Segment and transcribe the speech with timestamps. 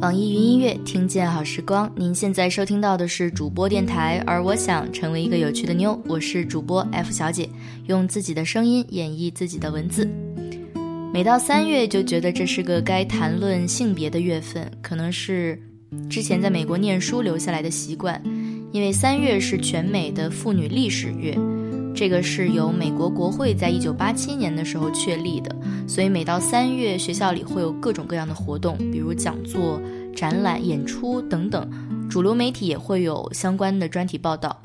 [0.00, 7.50] 网易云音乐听见好时光，您现在收听到的是主播电台，而我想成为一个有趣的妞，我是主播 F 小姐，
[7.88, 10.08] 用自己的声音演绎自己的文字。
[11.12, 15.60] 每到三月就觉得这是个该谈论性别的月份，可能是
[16.08, 18.22] 之前在美国念书留下来的习惯，
[18.70, 21.36] 因为三月是全美的妇女历史月。
[21.94, 25.56] 这个是由美国国会在一九八七年的时候确立的，
[25.88, 29.80] 所以每到三月，学校里会有各种各样的活动，比如讲座、
[30.18, 31.70] 展览、演出等等。
[32.10, 34.60] 主流媒体也会有相关的专题报道。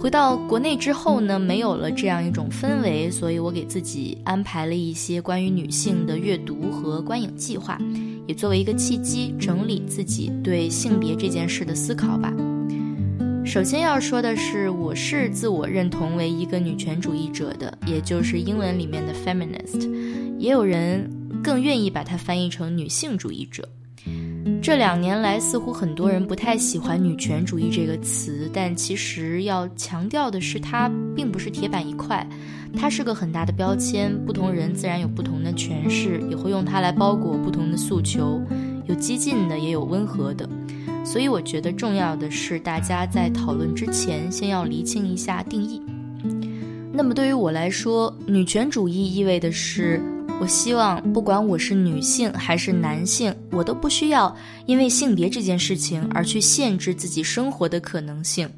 [0.00, 7.78] 回到国内之后呢，没有了这样一种氛围，所以我给自己安排了一些关于女性的阅读和观影计划，
[8.26, 12.34] 也作为一个契机，整理自己对性别这件事的思考吧。
[13.44, 19.88] 首先要说的是，我是自我认同为一个女权主义者的，也就是英文里面的 feminist，
[20.38, 21.08] 也有人
[21.40, 23.68] 更愿意把它翻译成女性主义者。
[24.62, 32.26] 这两年来，似乎很多人不太喜欢女权主义这个词，但其实要强调的是，它并不是铁板一块，
[32.76, 38.40] 它是个很大的标签，不同人自然有不同的诠释，也会用它来包裹不同的诉求，
[38.86, 40.48] 有激进的，也有温和的。
[41.04, 45.80] 所以我觉得重要的是，大家在讨论之前，先要厘清一下定义。
[46.92, 50.00] 那么对于我来说，女权主义意味的是，
[50.38, 54.34] 我希望不管我是女性还是男性，我都不需要
[54.66, 58.48] 因为性别这件事情而去限制自己生活的可能性。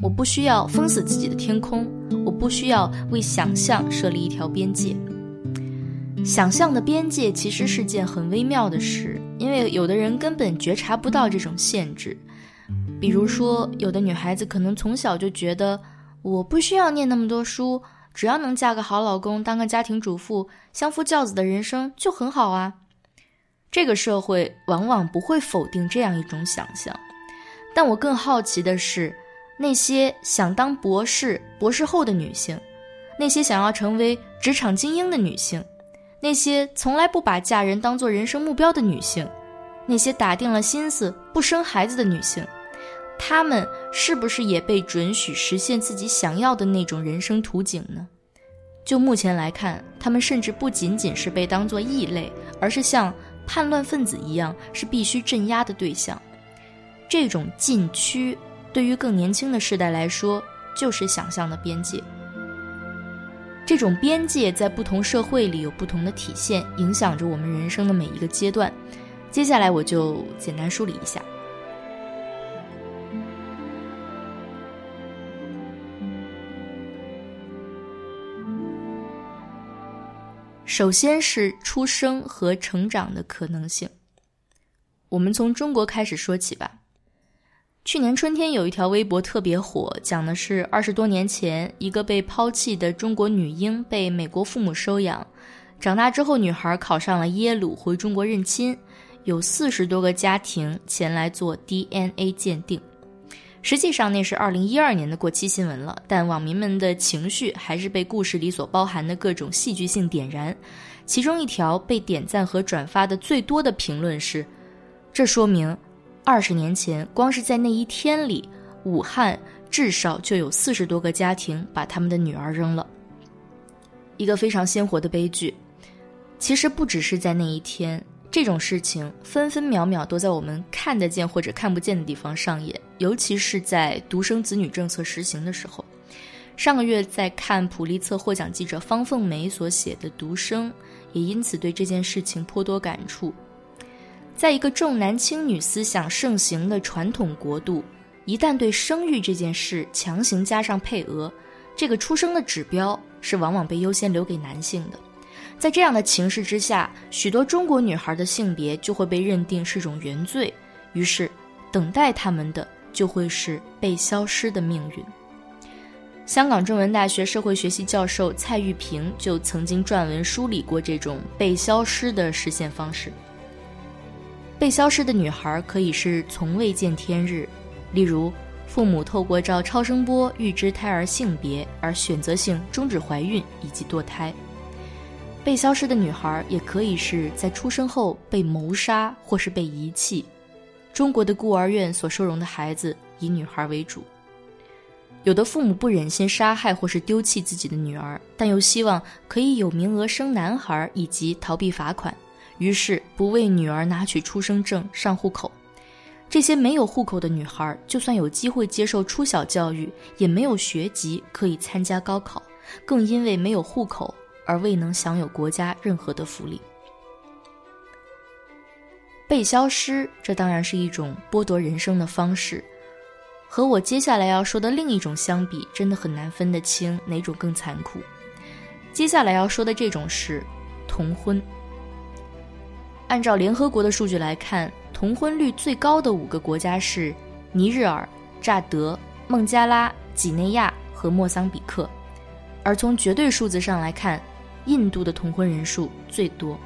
[0.00, 1.86] 我不需要封死自己的天空，
[2.24, 4.96] 我不需要为想象设立一条边界。
[6.24, 12.18] 想象的边界其实是件很微妙的事，因为有的人根本觉察不到这种限制。
[13.00, 15.80] 比如说，有的女孩子可能从小就觉得，
[16.22, 17.80] 我不需要念那么多书，
[18.14, 22.74] 只要能嫁个好老公，当个家庭主妇，相夫教子的人生就很好啊。
[23.70, 26.94] 这个社会往往不会否定这样一种想象，
[27.74, 29.16] 但我更好奇的是，
[29.58, 32.60] 那些想当博士、博士后的女性，
[33.18, 35.64] 那些想要成为职场精英的女性。
[36.20, 39.28] 那些从来不把嫁人当做人生目标的女性，
[39.86, 42.46] 那些打定了心思不生孩子的女性，
[43.24, 48.04] 他们是不是也被准许实现自己想要的那种人生图景呢？
[48.84, 53.14] 就目前来看，他们甚至不仅仅是被当作异类，而是像
[53.46, 56.20] 叛乱分子一样，是必须镇压的对象。
[57.08, 58.36] 这种禁区，
[58.72, 60.42] 对于更年轻的世代来说，
[60.76, 62.02] 就是想象的边界。
[63.64, 68.70] 这种边界在不同社会里有不同的体现，影响着我们人生的每一个阶段。
[69.30, 71.22] 接下来我就简单梳理一下。
[80.74, 83.86] 首先是出生和成长的可能性。
[85.10, 86.72] 我们从中国开始说起吧。
[87.84, 95.26] 去年春天有一条微博特别火，讲的是二十多年前一个被抛弃的中国女婴被美国父母收养，
[95.78, 98.74] 长大之后女孩考上了耶鲁，回中国认亲，
[99.24, 102.80] 有四十多个家庭前来做 DNA 鉴定。
[103.62, 110.54] 实际上那是二零一二年的过期新闻了，但网民们的情绪还是被故事里所包含的各种戏剧性点燃。
[111.06, 114.44] 其中一条被点赞和转发的最多的评论是
[115.12, 115.76] ：“这说明。”
[116.24, 118.48] 二十年前，光是在那一天里，
[118.84, 119.38] 武汉
[119.70, 122.86] 至少就有四十多个家庭把他们的女儿扔了。
[124.16, 125.54] 一个非常鲜活的悲剧。
[126.38, 132.80] 其实不只是在那一天，这种事情分分秒秒都在我们看得见或者看不见的地方上演。
[132.96, 135.84] 尤其是在独生子女政策实行的时候。
[136.56, 140.70] 上个月在看普利策获奖记者方凤梅所写的《独生》，
[141.12, 143.34] 也因此对这件事情颇多感触。
[144.34, 147.82] 在一个重男轻女思想盛行的传统国度，
[148.24, 151.32] 一旦对生育这件事强行加上配额，
[151.76, 154.98] 这个出生的指标是往往被优先留给男性的。
[155.58, 160.52] 在这样的情势之下，许多中国女孩的性别就会被认定是种原罪，
[160.92, 161.30] 于是
[161.70, 165.04] 等待他们的就会是被消失的命运。
[166.24, 173.12] 香港中文大学社会学系教授蔡玉平就曾经撰文梳理过这种被消失的实现方式。
[174.58, 177.48] 被消失的女孩可以是从未见天日，
[177.92, 178.32] 例如
[178.68, 184.32] 父母透过照超声波预知胎儿性别而选择性终止怀孕以及堕胎。
[185.44, 190.24] 被消失的女孩也可以是在出生后被谋杀或是被遗弃。
[190.92, 194.04] 中国的孤儿院所收容的孩子以女孩为主。
[195.24, 202.14] 有的父母不忍心杀害或是丢弃自己的女儿，但又希望可以有名额生男孩以及逃避罚款。
[202.58, 205.50] 于是不为女儿拿取出生证上户口。
[206.28, 212.42] 这些没有户口的女孩，就算有机会接受初小教育，也没有学籍可以参加高考，
[212.84, 216.60] 更因为没有户口而未能享有国家任何的福利。
[219.28, 222.62] 被消失，这当然是一种剥夺人生的方式。
[223.48, 227.98] 和我接下来要说的另一种相比，真的很难分得清哪种更残酷。
[228.92, 230.42] 接下来要说的这种是
[230.86, 231.40] 童婚。
[233.08, 237.14] 按照联合国的数据来看，童婚率最高的五个国家是
[237.52, 238.08] 尼日尔、
[238.40, 238.98] 乍得、
[239.28, 241.88] 孟加拉、几内亚和莫桑比克，
[242.62, 244.18] 而从绝对数字上来看，
[244.66, 246.58] 印度的同婚人数最多。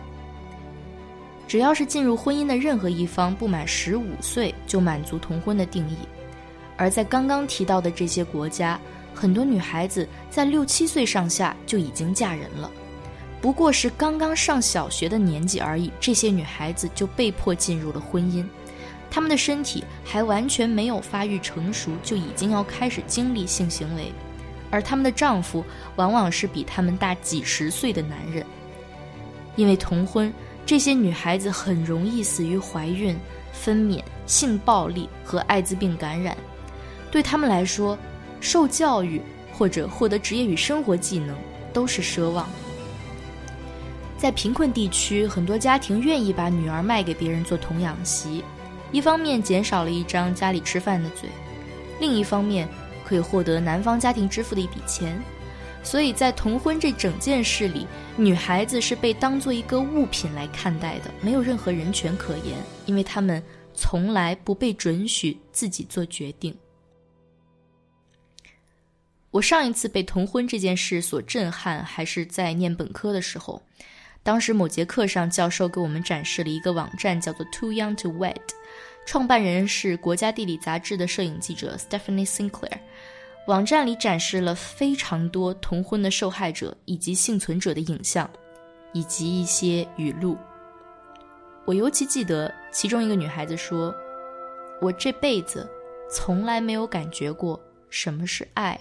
[1.49, 5.97] 只要是进入婚姻的任何一方不满十五岁，就满足同婚的定义。
[6.77, 8.79] 而在刚刚提到的这些国家，
[9.15, 12.71] 很多女孩子在六七岁上下就已经嫁人了，
[13.41, 15.91] 不过是刚刚上小学的年纪而已。
[16.01, 18.45] 这些女孩子就被迫进入了婚姻，
[19.09, 24.13] 她们的身体还完全没有发育成熟，就已经要开始经历性行为，
[24.77, 25.65] 而他们的丈夫
[25.97, 28.45] 往往是比她们大几十岁的男人。
[29.57, 30.31] 因为童婚，
[30.67, 33.17] 这些女孩子很容易死于怀孕、
[33.55, 36.37] 分娩、性暴力和艾滋病感染。
[37.11, 37.97] 对他们来说，
[38.39, 39.19] 受教育
[39.51, 41.35] 或者获得职业与生活技能
[41.73, 42.47] 都是奢望。
[44.19, 48.45] 在贫困地区，很多家庭愿意把女儿卖给别人做童养媳，
[48.93, 51.31] 一方面减少了一张家里吃饭的嘴，
[51.99, 52.69] 另一方面
[53.07, 55.23] 可以获得男方家庭支付的一笔钱。
[55.83, 57.87] 所以在童婚这整件事里，
[58.17, 63.41] 女孩子是被当做一个物品来看待的，没有任何人权可言，因为她们
[63.73, 66.53] 从来不被准许自己做决定。
[69.31, 73.63] 我上一次被童婚这件事所震撼，还是在念本科的时候。
[74.25, 78.35] 当时某节课上，教授给我们展示了一个网站，叫做 Too Young to Wed，
[79.07, 82.81] 创办人是《国家地理》杂志的摄影记者 Stephanie Sinclair。
[83.47, 88.29] 网站里展示了非常多同婚的受害者以及幸存者的影像，
[88.93, 90.37] 以及一些语录。
[91.65, 93.95] 我尤其记得其中一个女孩子说
[94.83, 95.69] ：“我这辈子
[96.11, 98.77] 从来没有感觉过什么是爱。”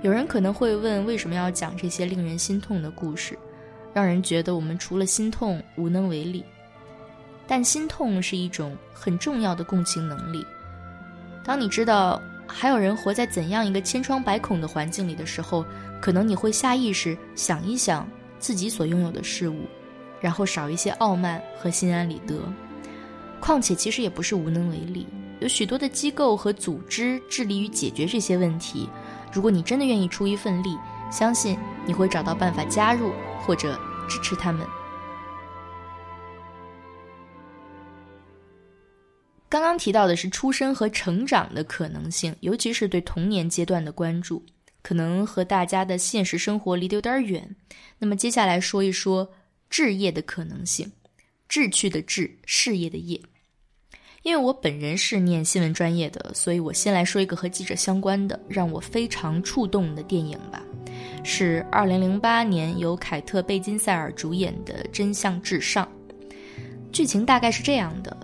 [0.00, 3.38] 有人可能会问，为什么要讲这些令人心痛的故事，
[3.92, 6.42] 让人觉得我们除了心痛无能为力？
[7.46, 10.44] 但心痛是一种很重要的共情能力。
[11.44, 15.64] 当你知道还有人活在怎样一个千疮百孔的环境里的时候，
[16.00, 18.08] 可能你会下意识想一想
[18.38, 19.66] 自己所拥有的事物，
[20.20, 22.40] 然后少一些傲慢和心安理得。
[23.40, 25.06] 况且，其实也不是无能为力，
[25.40, 28.88] 有许多的机构和组织致力于解决这些问题。
[29.32, 30.78] 如果你真的愿意出一份力，
[31.10, 33.76] 相信你会找到办法加入或者
[34.08, 34.64] 支持他们。
[39.52, 44.42] 刚刚提到的是出生和成长的可能性，尤其是对童年阶段的关注，
[44.80, 47.54] 可能和大家的现实生活离得有点远。
[47.98, 49.30] 那么接下来说一说
[49.68, 50.90] 置业的可能性，
[51.50, 53.20] 志趣的志，事业的业。
[54.22, 60.62] 因为我本人是念新闻专业的，所以我先来说一个和记者相关的、让我非常触动的电影吧，
[61.22, 65.86] 是2008年由凯特·贝金赛尔主演的《真相至上》。
[66.90, 68.16] 剧情大概是这样的：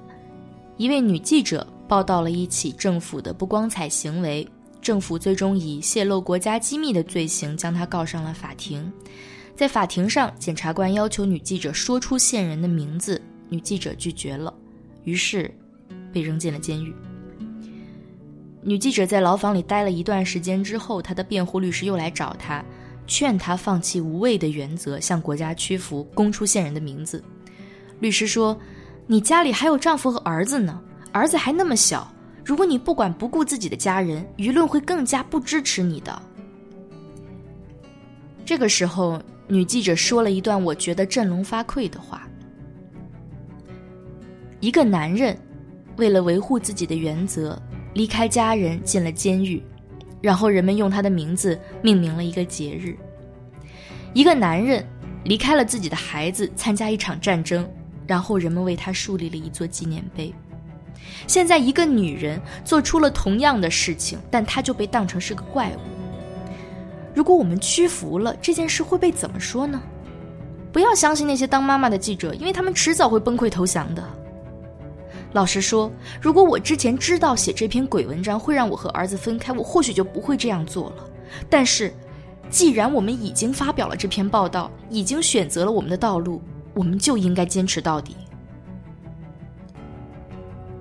[0.78, 4.46] 一位女记者报道了一起政府的不光彩行为，
[4.80, 8.90] 政府最终以泄露国家机密的罪行将她告上了法庭。
[9.56, 14.54] 在法庭上，检察官要求女记者说出线人的名字，女记者拒绝了，
[15.04, 15.52] 于是。
[16.10, 16.94] 被扔进了监狱。
[18.62, 22.64] 女记者在牢房里待了一段时间之后，她的辩护律师又来找她，
[23.06, 27.22] 劝她放弃无谓的原则，向国家屈服，供出线人的名字。
[28.00, 28.58] 律师说
[29.10, 30.78] ：“你家里还有丈夫和儿子呢，
[31.12, 32.06] 儿子还那么小，
[32.44, 36.22] 如果你不管不顾自己的家人，舆论会更加不支持你的。”
[38.44, 42.28] 这个时候，女记者说了一段我觉得振聋发聩的话
[44.60, 45.36] ：“一个男人。”
[45.96, 47.60] 为了维护自己的原则，
[47.92, 49.60] 离开家人进了监狱，
[50.20, 52.96] 然后人们用他的名字命名了一个节日。
[54.12, 54.86] 一个男人
[55.24, 57.68] 离开了自己的孩子，参加一场战争，
[58.08, 60.34] 然后人们为他树立了一座纪念碑。
[61.28, 65.80] 现在，一个女人做出了同样的事情，但她就被当成是个怪物。
[67.14, 69.80] 如果我们屈服了，这件事会被怎么说呢？
[70.72, 74.02] 不要相信那些当妈妈的记者，因为他们迟早会崩溃投降的。
[75.32, 81.04] 老实说，如果我之前知道写这篇鬼文章会让我和儿子分开，我或许就不会这样做了。
[81.50, 81.92] 但是，
[82.48, 86.40] 既然我们已经发表了这篇报道，已经选择了我们的道路，
[86.78, 88.14] 我们就应该坚持到底。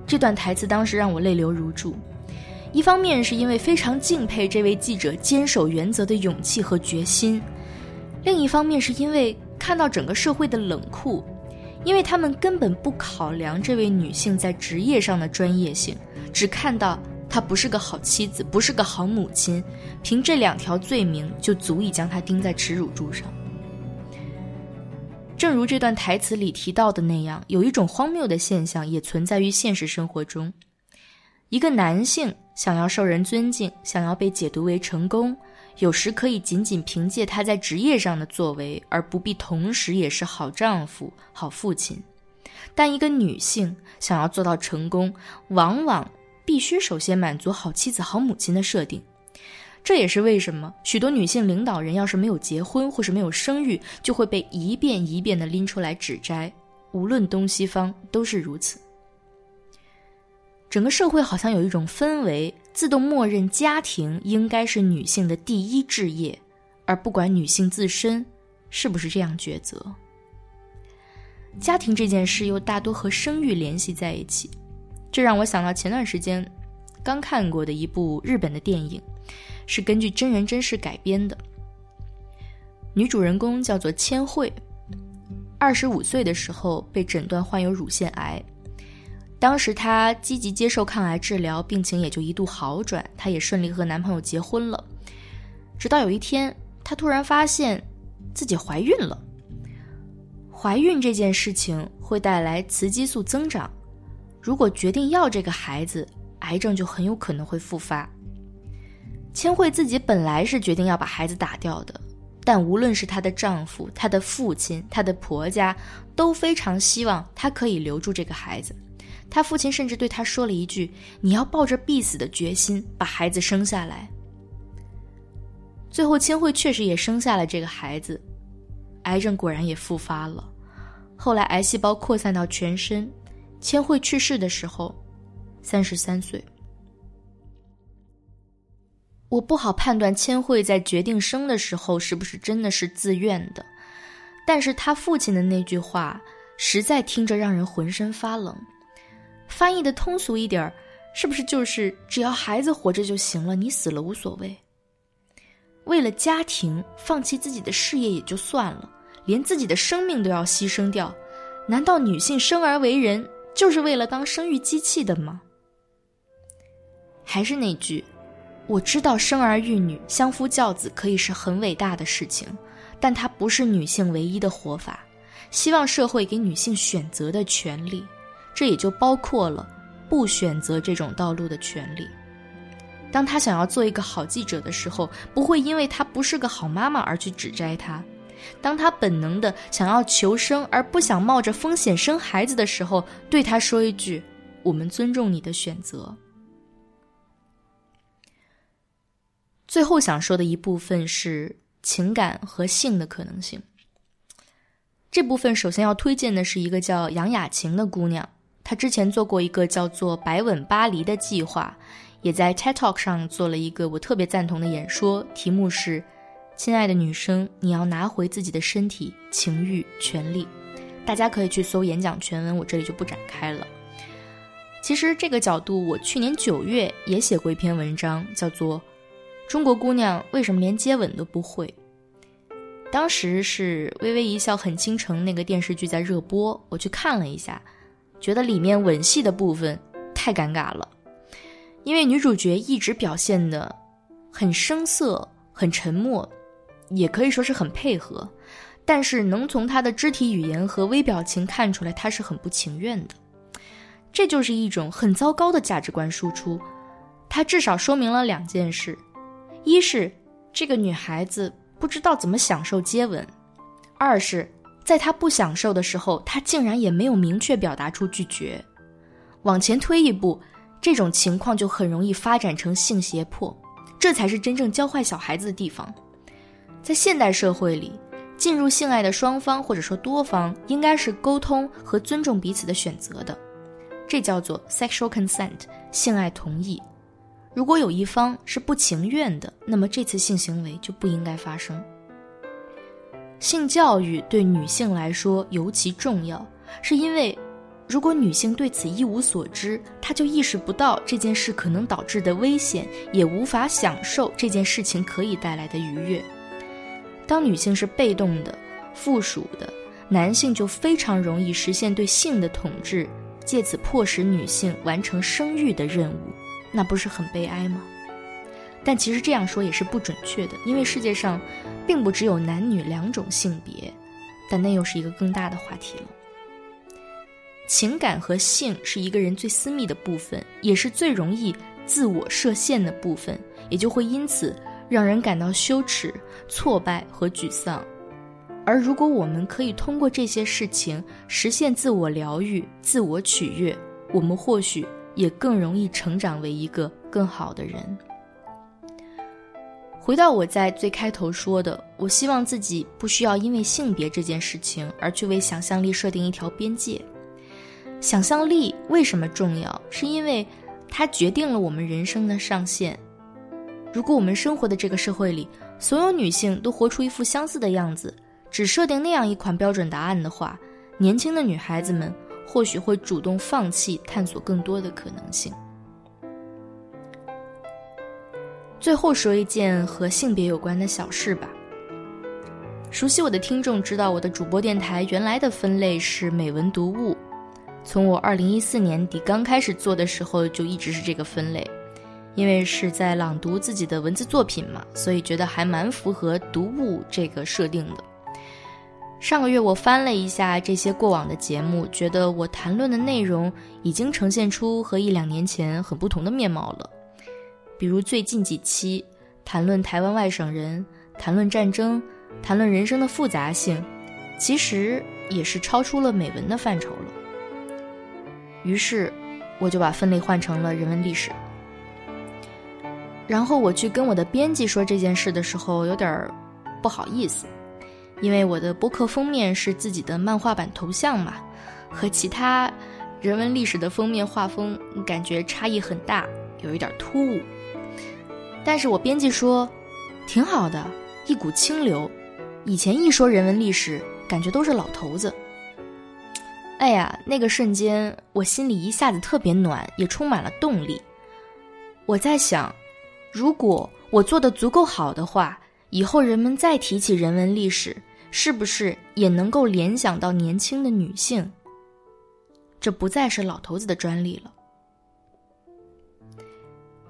[0.06, 1.96] 这段台词当时让我泪流如注，
[2.72, 7.42] 一方面是因为非常敬佩这位记者坚守原则的勇气和决心，
[8.22, 11.24] 另一方面是因为看到整个社会的冷酷，
[11.84, 15.96] 因为他们根本不考量这位女性在职业上的专业性，
[16.32, 16.96] 只看到
[17.28, 19.62] 她不是个好妻子，不是个好母亲，
[20.00, 23.26] 凭这两条罪名就足以将她钉在耻辱柱上。
[25.38, 30.52] 正如这段台词里提到的那样，有一种荒谬的现象也存在于现实生活中：
[31.48, 35.36] 一个男性想要受人尊敬，想要被解读为成功，
[35.78, 41.96] 有时可以仅仅凭借他在职业上的作为，而不必同时也是好丈夫、好父亲；
[42.74, 45.14] 但一个女性想要做到成功，
[45.50, 46.10] 往往
[46.44, 49.00] 必须首先满足好妻子、好母亲的设定。
[49.88, 56.52] 这也是为什么许多女性领导人要是没有结婚或是没有生育，就会被一遍一遍的拎出来指摘。
[56.92, 58.78] 无论东西方都是如此。
[60.68, 66.38] 整个社会好像有一种氛围，自动默认家庭应该是女性的第一置业，
[66.84, 68.22] 而不管女性自身
[68.68, 69.82] 是不是这样抉择。
[71.58, 74.50] 家庭这件事又大多和生育联系在一起，
[75.10, 76.46] 这让我想到前段时间
[77.02, 79.00] 刚看过的一部日本的电影。
[79.68, 81.36] 是根据真人真事改编的。
[82.94, 84.50] 女主人公叫做千惠，
[85.58, 88.42] 二十五岁的时候被诊断患有乳腺癌。
[89.38, 94.82] 当时她积极接受抗癌治疗，病情也就一度好转，她也顺利和男朋友结婚了。
[95.78, 97.80] 直到有一天，她突然发现
[98.34, 99.16] 自己怀孕了。
[100.50, 103.70] 怀孕这件事情会带来雌激素增长，
[104.42, 106.04] 如果决定要这个孩子，
[106.40, 108.10] 癌症就很有可能会复发。
[109.38, 112.00] 千惠自己本来是决定要把孩子打掉的，
[112.42, 115.76] 但无论是她的丈夫、她的父亲、她的婆家，
[116.16, 118.74] 都非常希望她可以留住这个孩子。
[119.30, 120.92] 她父亲甚至对她说了一句
[121.22, 124.10] ：“你要抱着必死的决心把孩子生下来。”
[125.88, 128.20] 最后，千惠确实也生下了这个孩子，
[129.04, 130.44] 癌症果然也复发了。
[131.16, 133.08] 后来，癌细胞扩散到全身，
[133.60, 134.92] 千惠去世的时候，
[135.62, 136.44] 三十三岁。
[139.28, 143.64] 我不好判断千惠在决定生的时候是不是真的是自愿的，
[144.46, 146.20] 但是他父亲的那句话
[146.56, 148.56] 实在听着让人浑身发冷。
[149.46, 150.72] 翻译的通俗一点儿，
[151.14, 154.56] 是不是就是只要孩子活着就行了，你死了无所谓？
[155.84, 158.90] 为了家庭放弃自己的事业也就算了，
[159.24, 161.14] 连自己的生命都要牺牲掉，
[161.66, 165.40] 难道女性生而为人就是为了当生育机器的吗？
[167.24, 168.02] 还是那句。
[168.68, 172.46] 我知道生儿育女、相夫教子可以是很伟大的事情，
[173.00, 175.00] 但它不是女性唯一的活法。
[175.50, 178.04] 希望社会给女性选择的权利，
[178.54, 179.66] 这也就包括了
[180.06, 182.06] 不选择这种道路的权利。
[183.10, 188.02] 当她想要做一个好记者的时候，不会因为她不是个好妈妈而去指摘她；
[188.60, 194.22] 当她本能的想要求生而不想冒着风险生孩子的时候，对她说一句
[194.62, 196.14] ：“我们尊重你的选择。”
[199.68, 203.62] 最后想说的一部分是情感和性的可能性。
[205.10, 208.26] 这部分首先要推荐的是一个叫杨雅晴的姑娘，
[208.64, 211.76] 她之前做过一个叫做“白吻巴黎”的计划，
[212.22, 216.02] 也在 TED Talk 上做了一个我特别赞同的演说，题目是
[216.56, 220.48] “亲爱的女生，你要拿回自己的身体、情欲、权利”。
[221.04, 223.66] 大家可以去搜演讲全文，我这里就不展开了。
[224.82, 228.80] 其实这个角度，我去年九月也写过一篇文章，叫做。
[229.48, 231.74] 中国姑娘为什么连接吻都不会？
[232.92, 237.60] 当时是《微微一笑很倾城》那个电视剧在热播，我去看了一下，
[238.20, 239.78] 觉得里面吻戏的部分
[240.14, 240.86] 太尴尬了，
[241.84, 243.74] 因为女主角一直表现的
[244.30, 246.28] 很生涩、很沉默，
[246.90, 248.28] 也可以说是很配合，
[248.84, 253.14] 但是能从她的肢体语言和微表情看出来，她是很不情愿的。
[254.12, 256.60] 这就是一种很糟糕的价值观输出，
[257.30, 258.96] 它至少说明了两件事。
[259.68, 260.10] 一是
[260.50, 263.24] 这个女孩子不知道怎么享受接吻，
[263.98, 264.50] 二是
[264.82, 268.64] 在她不享受的时候，她竟然也没有明确表达出拒绝。
[269.42, 270.40] 往前推一步，
[270.80, 273.54] 这种情况就很容易发展成性胁迫，
[273.98, 275.92] 这才是真正教坏小孩子的地方。
[276.82, 277.92] 在现代社会里，
[278.38, 283.36] 进入性爱的双方或者说多方应该是沟通和尊重彼此的选择的，
[284.08, 285.60] 这叫做 sexual consent，
[285.92, 286.80] 性爱同意。
[287.58, 291.76] 如果有一方是不情愿的，那么这次性行为就不应该发生。
[293.40, 296.46] 性教育对女性来说尤其重要，
[296.82, 297.36] 是因为。
[297.88, 306.22] 如果女性对此一无所知，她就意识不到这件事可能导致的危险，也无法享受这件事情可以带来的愉悦。
[307.26, 308.56] 当女性是被动的、
[308.94, 309.68] 附属的，
[310.08, 313.08] 男性就非常容易实现对性的统治，
[313.44, 316.30] 借此迫使女性完成生育的任务，
[316.70, 317.82] 那不是很悲哀吗？
[318.84, 321.40] 但其实这样说也是不准确的，因为世界上
[321.86, 323.92] 并不只有男女两种性别，
[324.50, 326.04] 但那又是一个更大的话题了。
[327.66, 334.56] 情感和性是一个人最私密的部分，也是最容易自我设限的部分，也就会因此
[334.88, 336.14] 让人感到羞耻、
[336.48, 337.84] 挫败和沮丧。
[338.64, 343.76] 而如果我们可以通过这些事情实现自我疗愈、自我取悦，
[344.12, 344.86] 我们或许
[345.18, 347.98] 也更容易成长为一个更好的人。
[349.98, 357.04] 回到我在最开头说的，我希望自己不需要因为性别这件事情而去为想象力设定一条边界。
[358.00, 359.82] 想象力为什么重要？
[359.90, 360.46] 是因为
[360.88, 362.96] 它决定了我们人生的上限。
[363.92, 365.48] 如果我们生活的这个社会里，
[365.80, 368.14] 所有女性都活出一副相似的样子，
[368.52, 370.58] 只设定那样一款标准答案的话，
[370.96, 372.14] 年轻的女孩子们
[372.50, 375.52] 或许会主动放弃探索更多的可能性。
[378.80, 381.46] 最后说一件和性别有关的小事吧。
[382.90, 387.14] 熟悉我的听众知道，我的主播电台原来的分类是美文读物。
[387.84, 391.70] 从我二零一四年底刚开始做的时候，就一直是这个分类，
[392.34, 398.02] 因为是在朗读自己的文字作品嘛，所以觉得还蛮符合读物这个设定的。
[399.20, 406.88] 上个月我翻了一下这些过往的节目，觉得我谈论的内容已经呈现出和一两年前很不同的面貌了。
[407.76, 409.04] 比如最近几期
[409.44, 410.84] 谈论台湾外省人、
[411.18, 412.00] 谈论战争、
[412.42, 413.82] 谈论人生的复杂性，
[414.38, 417.12] 其实也是超出了美文的范畴了。
[418.62, 419.12] 于是，
[419.58, 421.30] 我就把分类换成了人文历史。
[423.26, 426.28] 然后我去跟我的编辑说这件事的时候，有点
[426.80, 427.46] 不好意思，
[428.20, 431.34] 因为我的博客封面是自己的漫画版头像嘛，
[431.90, 432.72] 和其他
[433.20, 436.26] 人文历史的封面画风感觉差异很大，
[436.62, 437.40] 有一点突兀。
[438.64, 439.68] 但是我编辑说，
[440.26, 440.84] 挺好的，
[441.26, 442.10] 一股清流。
[442.64, 445.32] 以前一说人文历史，感觉都是老头子。
[446.78, 451.00] 哎呀，那个瞬间，我心里一下子特别暖，也充满了动力。
[452.04, 452.74] 我在想，
[453.32, 455.58] 如果我做的足够好的话，
[455.90, 457.96] 以后人们再提起人文历史，
[458.30, 461.50] 是不是也能够联想到年轻的女性？
[462.80, 464.52] 这不再是老头子的专利了。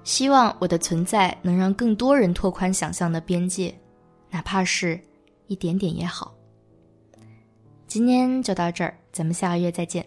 [0.03, 3.77] 希望我的存在能让更多人拓宽想象的边界，
[4.29, 4.99] 哪怕是
[5.47, 6.33] 一点点也好。
[7.85, 8.97] 今天就到这儿。
[9.11, 10.05] 咱们下个月再见。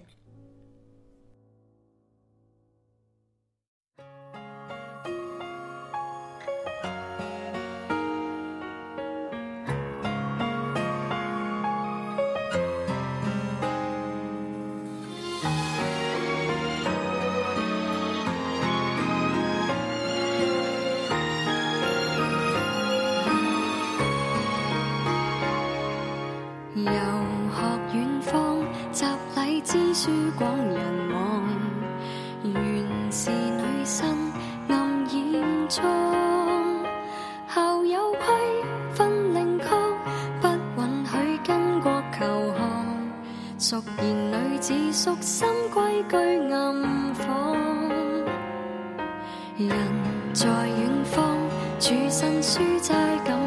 [30.44, 31.42] 人望，
[32.44, 32.52] 原
[33.10, 34.16] 是女生
[34.68, 35.84] 暗掩装。
[37.54, 38.20] 校有规
[38.92, 39.66] 分令确，
[40.40, 40.48] 不
[40.80, 42.24] 允许跟国求
[42.54, 42.60] 学。
[43.58, 46.16] 淑言女子属心规矩
[46.52, 47.56] 暗访。
[49.56, 49.70] 人
[50.32, 51.36] 在远方，
[51.78, 53.38] 处身书斋感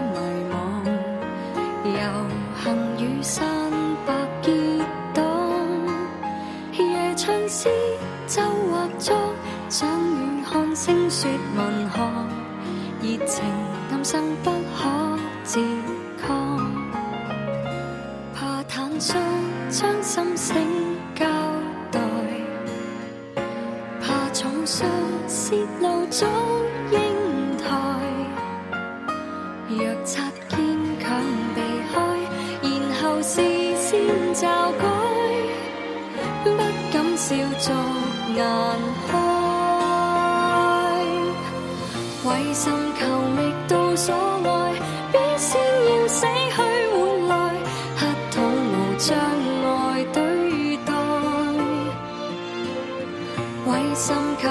[42.36, 42.70] 为心
[43.00, 43.06] 求
[43.38, 44.74] 觅到所爱，
[45.14, 46.58] 必先要死去
[46.92, 46.96] 活
[47.30, 47.34] 来，
[47.98, 49.08] 乞讨无障
[49.64, 50.92] 碍对待。
[53.66, 54.46] 为心求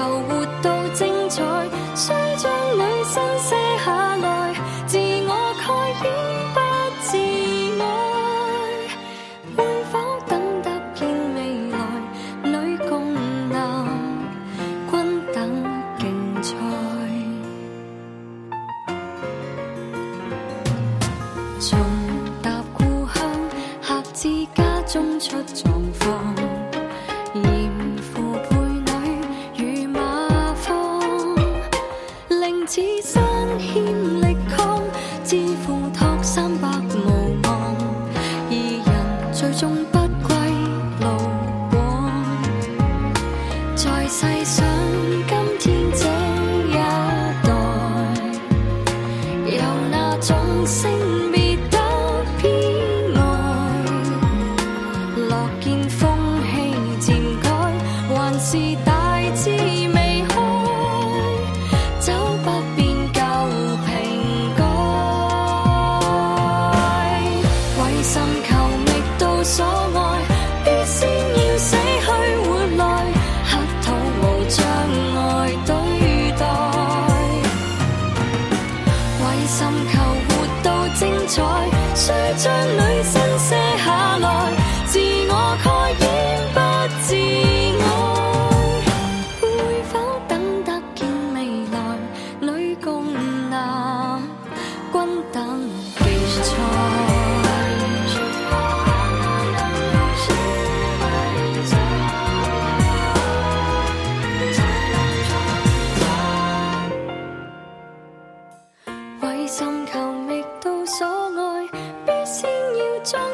[25.53, 25.74] much.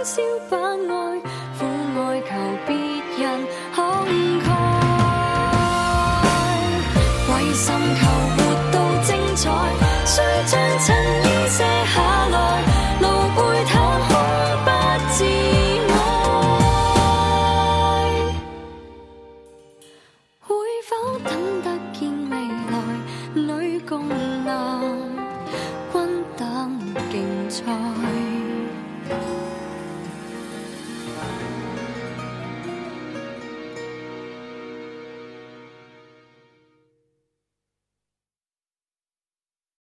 [0.04, 1.01] 笑把我